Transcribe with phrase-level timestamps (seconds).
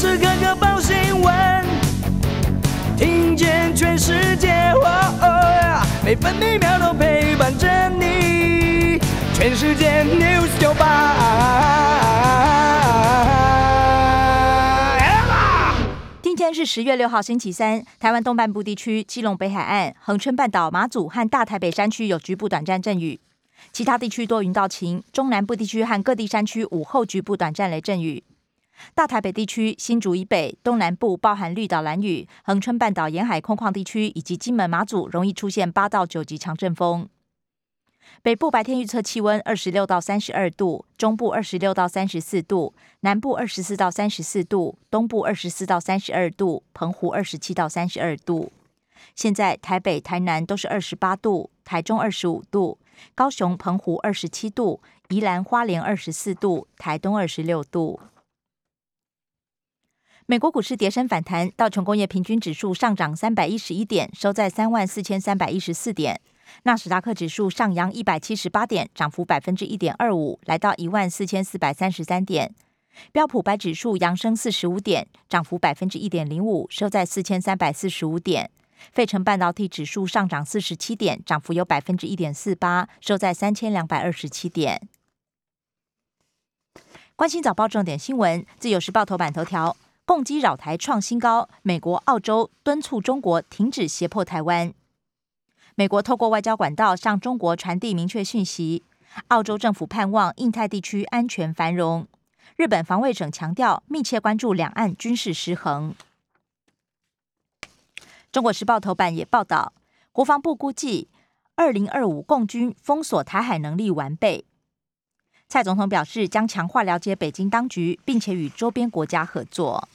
[0.00, 1.62] 时刻刻报新闻，
[2.96, 4.72] 听见全世界，
[6.02, 8.98] 每分每秒都陪伴着你。
[9.34, 11.18] 全世界 news 九八。
[16.22, 17.84] 今天是十月六号，星期三。
[17.98, 23.20] 台湾东半部地区、基隆北海岸、恒春半岛、马祖和大台北山区有局部短暂阵雨。
[23.70, 28.24] 其他地区多云到晴，中南部地区和各地山区午后局部短暂雷阵雨。
[28.94, 37.08] 大台北地区、新竹以北、东南部包含绿岛、蓝屿、恒春半岛沿海空旷地区以及金门、马祖，容易出现八到九级强阵风。
[38.22, 48.52] 北部白天预测气温二十六到三十二度，中部二十六到三十四度，南部二十四到三十四度，东部二十四到三十二度，澎湖二十七到三十二度。
[49.14, 52.78] 现在台北、台南都是二十八度，台中二十五度。
[53.14, 58.00] 高雄、澎湖二十七度，宜兰花莲二十四度，台东二十六度。
[60.30, 66.20] 美国股市跌升反弹，道琼工业平均指数上涨三百一十一点，收在三万四千三百一十四点。
[66.62, 72.54] 纳斯达克指数上扬一百七十八点，涨幅百分之一点二五，来到一万四千四百三十三点。
[73.10, 78.52] 标普白指数扬升四十五点，涨幅百分之一点零五，收在四千三百四十五点。
[78.92, 84.80] 费城半导体指数上涨四十七点，涨幅有百分之一点四八，收在三千两百二十七点。
[87.16, 89.76] 关心早报重点新闻，自由时报头版头条：
[90.10, 94.74] 共机扰台创新高，美国、澳洲敦促中国停止胁迫台湾。
[95.76, 98.82] 美国透过外交管道向中国传递明确讯息，
[99.28, 102.08] 澳洲政府盼望印太地区安全繁荣。
[102.56, 105.94] 日本防卫省强调密切关注两岸军事失衡。
[108.32, 109.72] 中国时报头版也报道，
[110.10, 111.08] 国防部估计，
[111.54, 114.44] 二零二五共军封锁台海能力完备。
[115.48, 119.88] 蔡总统表示，将强化了解北京当局，并且与周边国家合作。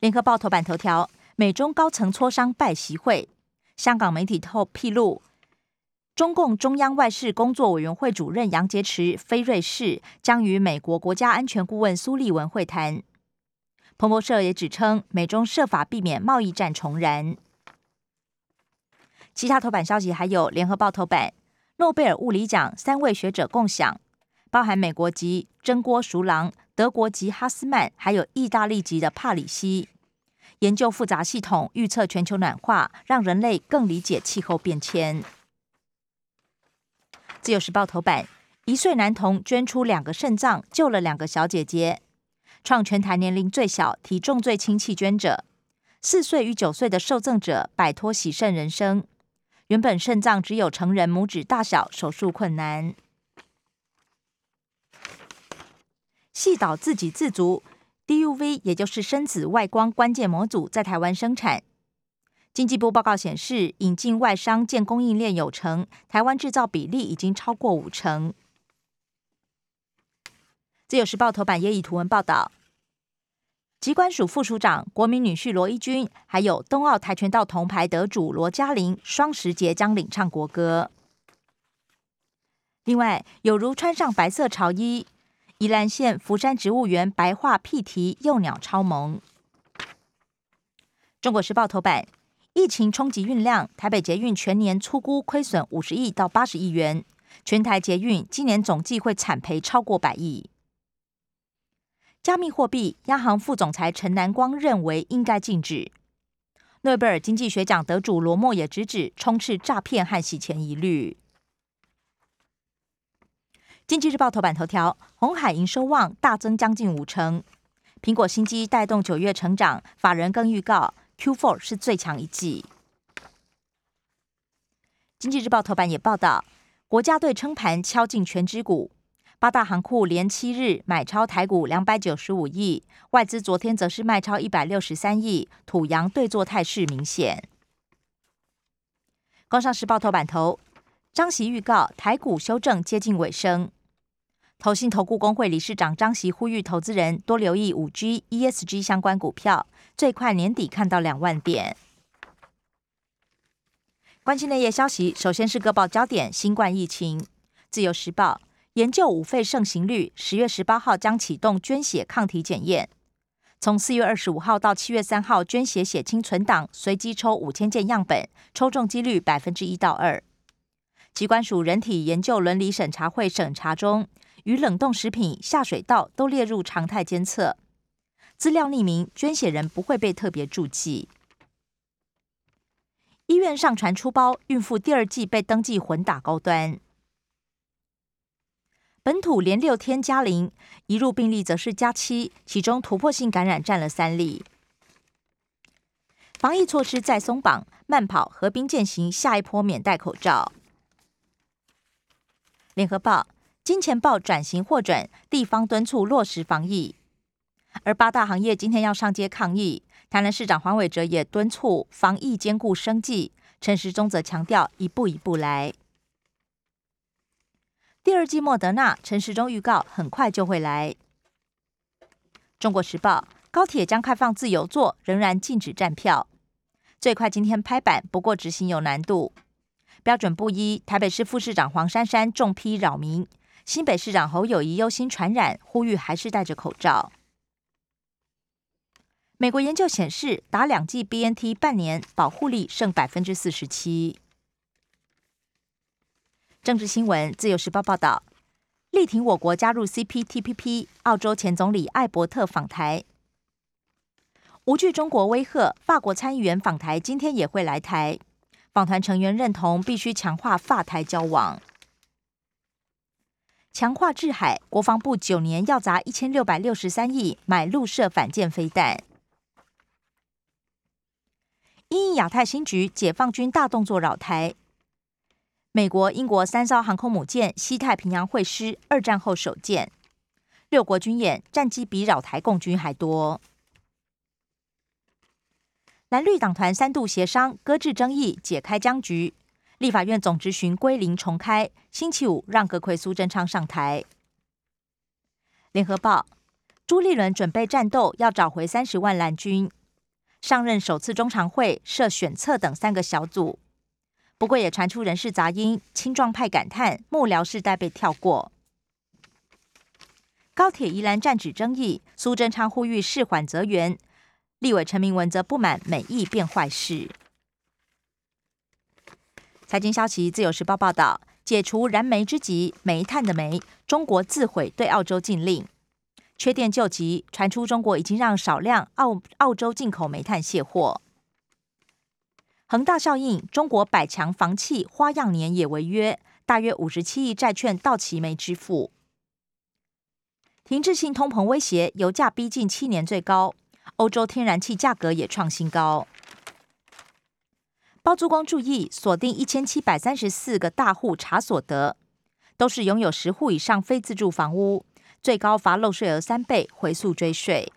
[0.00, 3.28] 联合报头版头条：美中高层磋商拜习会。
[3.76, 5.22] 香港媒体透披露，
[6.14, 13.02] 中共中央外事工作委员会主任杨洁篪飞瑞士，将与美国国家安全顾问苏利文会谈。
[13.96, 17.36] 彭博社也指称，美中设法避免贸易战重燃。
[19.34, 21.32] 其他头版消息还有：联合报头版，
[21.78, 24.00] 诺贝尔物理奖三位学者共享，
[24.50, 29.88] 包含美国籍真锅熟郎、德国籍哈斯曼，还有意大利籍的帕里西，
[30.58, 35.22] 研究复杂系统，预测全球暖化，让人类更理解气候变迁。
[37.40, 38.26] 自由时报头版，
[38.64, 42.00] 一岁男童捐出两个肾脏，救了两个小姐姐。
[42.64, 45.44] 创全台年龄最小、体重最轻弃捐者，
[46.00, 49.04] 四岁与九岁的受赠者摆脱洗肾人生。
[49.68, 52.94] 原本肾脏只有成人拇指大小，手术困难。
[56.34, 57.62] 细导自给自足
[58.08, 61.62] ，DUV 也就是深紫外光关键模组在台湾生产。
[62.52, 68.34] 经济部报告显示，引进外商建供应链有成，台湾制造比例已经超过五成。
[70.88, 72.50] 自由时报头版也以图文报道，
[73.80, 80.90] 机关署副署长、国民女婿罗一军，还有冬奥跆拳道铜牌得主罗嘉玲，双十节将领唱国歌。
[82.84, 85.06] 另外，有如穿上白色潮衣，
[85.58, 89.20] 宜兰县福山植物园白化屁蹄幼鸟超萌。
[91.20, 92.06] 中国时报头版，
[92.54, 97.04] 疫情冲击运量，台北捷运全年粗估亏损五十亿到八十亿元，
[97.44, 100.50] 全台捷运今年总计会惨赔超过百亿。
[102.20, 105.92] 加密货币，央行副总裁陈南光认为应该禁止。
[106.82, 111.16] 诺贝尔经济学奖得主罗默也直指充斥诈骗和洗钱疑虑。
[113.86, 117.44] 经济日报头版头条：红海营收旺，大增将近五成。
[118.00, 122.64] 苹果新机带动九月成长，法人更预告 Q4 是最强一季。
[125.18, 126.42] 经济日报头版也报道，
[126.88, 128.90] 国家队撑盘敲进全指股。
[129.38, 137.46] 八大行库连七日买超台股两百九十五亿，外资昨天则是卖超一百六十三亿，土洋对坐态势明显。
[139.46, 140.58] 工商时报头版头，
[141.12, 143.70] 张席预告台股修正接近尾声。
[144.64, 151.76] 投信投顾工会理事长张席呼吁投资人多留意五 G、ESG 相关股票，最快年底看到两万点。
[154.22, 157.22] 关心内页消息，首先是各报焦点：新冠疫情。
[157.70, 158.40] 自由时报。
[158.72, 162.88] 研究五肺盛行率，十月十八号将启动捐血抗体检验。
[163.60, 170.22] 从四月二十五号到七月三号，捐血血清存档，随机抽五千件样本，抽中几率百分之一到二。
[171.12, 174.08] 机关署人体研究伦理审查会审查中，
[174.44, 177.56] 与冷冻食品、下水道都列入常态监测。
[178.36, 181.08] 资料匿名，捐血人不会被特别注记。
[183.26, 186.78] 医院上传出包，孕妇第二季被登记混打高端。
[189.02, 190.50] 本土连六天加零，
[190.86, 194.44] 一入病例则是加七，其中突破性感染占了三例。
[196.38, 200.52] 防疫措施再松绑，慢跑、河滨践行，下一波免戴口罩。
[202.74, 203.26] 联合报：
[203.64, 206.96] 金钱豹转型获准，地方敦促落实防疫。
[207.82, 213.32] 而八大行业今天要上街抗议，台南市长黄伟哲也敦促防疫兼顾生计，
[213.62, 215.72] 陈时中则强调一步一步来。
[218.02, 220.94] 第二季莫德纳，陈时中预告很快就会来。
[222.58, 226.26] 中国时报：高铁将开放自由座，仍然禁止站票。
[227.00, 229.32] 最快今天拍板，不过执行有难度，
[230.02, 230.82] 标准不一。
[230.84, 233.26] 台北市副市长黄珊珊重批扰民，
[233.64, 237.10] 新北市长侯友谊忧心传染，呼吁还是戴着口罩。
[239.38, 244.18] 美国研究显示，打两剂 BNT 半年保护力剩百分之四十七。
[246.62, 248.22] 政治新闻，自由时报报道，
[248.90, 250.86] 力挺我国加入 CPTPP。
[251.04, 253.04] 澳洲前总理艾伯特访台。
[254.66, 258.18] 无惧中国威吓，法国参议员访台，今天也会来台。
[258.72, 261.60] 访团成员认同必须强化法台交往，
[263.74, 264.62] 强化制海。
[264.70, 269.02] 国防部九年要砸一千六百六十三亿买陆射反舰飞弹。
[271.88, 274.54] 因亚太新局解放军大动作扰台，
[275.72, 279.90] 美国、英国三艘航空母舰西太平洋会师，二战后首舰。
[280.70, 283.40] 六国军演战机比扰台共军还多。
[286.08, 289.34] 蓝绿党团三度协商搁置争议，解开僵局。
[289.78, 294.04] 立法院总执询归零重开，星期五让阁魁苏贞昌上台。
[295.72, 296.26] 联合报：
[296.86, 299.70] 朱立伦准备战斗，要找回三十万蓝军。
[300.40, 303.58] 上任首次中常会设选策等三个小组，
[304.38, 305.80] 不过也传出人事杂音。
[305.92, 308.52] 青壮派感叹幕僚世代被跳过。
[310.54, 313.98] 高铁宜兰站址争议，苏贞昌呼吁事缓则圆。
[314.60, 317.10] 立委陈明文则不满美意变坏事。
[319.74, 325.66] 财经消息，《自由时报》报道，解除燃煤之急，煤炭的煤，中国自毁对澳洲禁令，
[326.38, 331.00] 缺电救急，传出中国已经让少量澳澳洲进口煤炭卸货。
[332.66, 338.92] 恒大效应，中国百强房企花样年也违约，大约五十七亿债券到期没支付。
[340.62, 343.52] 停滞性通膨威胁，油价逼近七年最高。
[343.96, 346.06] 欧洲天然气价格也创新高。
[348.04, 351.96] 包租公注意，锁定一千七百三十四个大户查所得，
[352.58, 354.84] 都是拥有十户以上非自住房屋，
[355.22, 357.72] 最高罚漏税额三倍，回溯追税。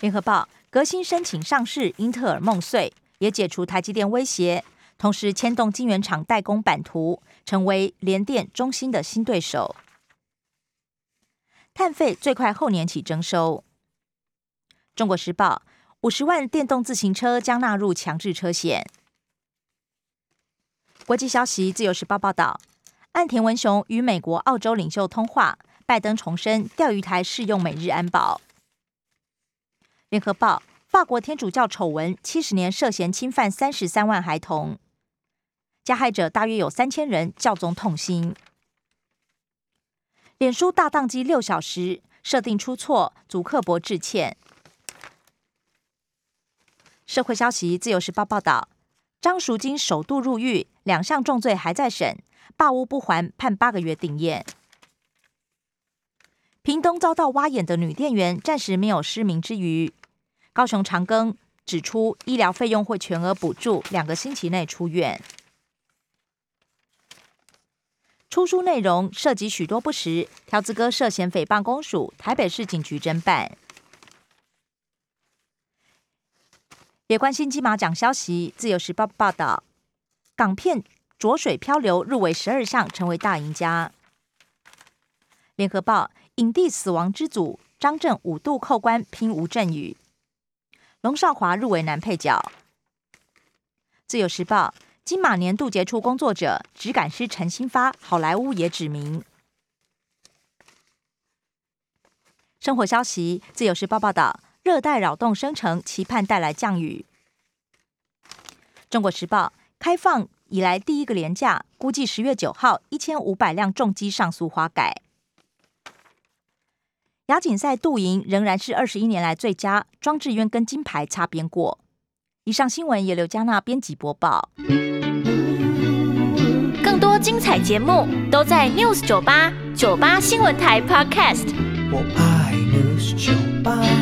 [0.00, 4.64] 联合报：革新申请上市，英特尔梦碎，也解除台积电威胁，
[4.96, 9.76] 同时牵动晶圆厂代工版图，成为联电、中芯的新对手。
[11.74, 13.62] 碳费最快后年起征收。
[14.96, 15.60] 中国时报：
[16.02, 18.84] 五十万电动自行车将纳入强制车险。
[21.06, 22.60] 国际消息：自由时报报道，
[23.12, 25.56] 岸田文雄与美国、澳洲领袖通话，
[25.86, 28.40] 拜登重申钓鱼台适用美日安保。
[30.08, 34.80] 联合报：法国天主教丑闻，七十年涉嫌侵犯三十三万孩童，
[35.84, 38.34] 加害者大约有三千人，教宗痛心。
[40.38, 44.36] 脸书大宕机六小时，设定出错，祖克伯致歉。
[47.06, 48.68] 社会消息：自由时报报道，
[49.20, 52.18] 张淑金首度入狱，两项重罪还在审，
[52.56, 54.44] 霸屋不还，判八个月定验。
[56.62, 59.92] 屏东遭到挖眼的女店员暂时没有失明之余，
[60.52, 61.34] 高雄长庚
[61.66, 65.20] 指出医疗费用会全额补助，两个星期内出院。
[68.30, 73.58] 出书内容涉及许多不实，条子哥涉嫌诽谤公署，台北市警局侦办。
[77.12, 79.62] 也关心金马奖消息，自由时报报道，
[80.34, 80.78] 港片
[81.18, 83.92] 《浊水漂流》入围十二项，成为大赢家。
[85.56, 89.94] 联合报影帝死亡之组，张震五度扣关拼吴镇宇，
[91.02, 92.50] 龙少华入围男配角。
[94.06, 94.72] 自由时报。
[95.04, 99.24] 金马年度杰出工作者，质感师陈新发，好莱坞也指名。
[102.60, 107.04] 生活消息，自由时报报道，热带扰动生成，期盼带来降雨。
[108.88, 115.02] 中国时报，开放以来第一个廉价，估计十月九号一千五百辆重机上诉花改。
[117.26, 121.78] 亚锦赛杜银仍然是二十一年来最佳，庄智渊跟金牌擦边过。
[122.44, 124.50] 以上新闻由刘嘉娜编辑播报。
[126.84, 131.46] 更多精彩节目都在 News 九八九八新闻台 Podcast。
[131.90, 134.01] 我爱 News 酒吧。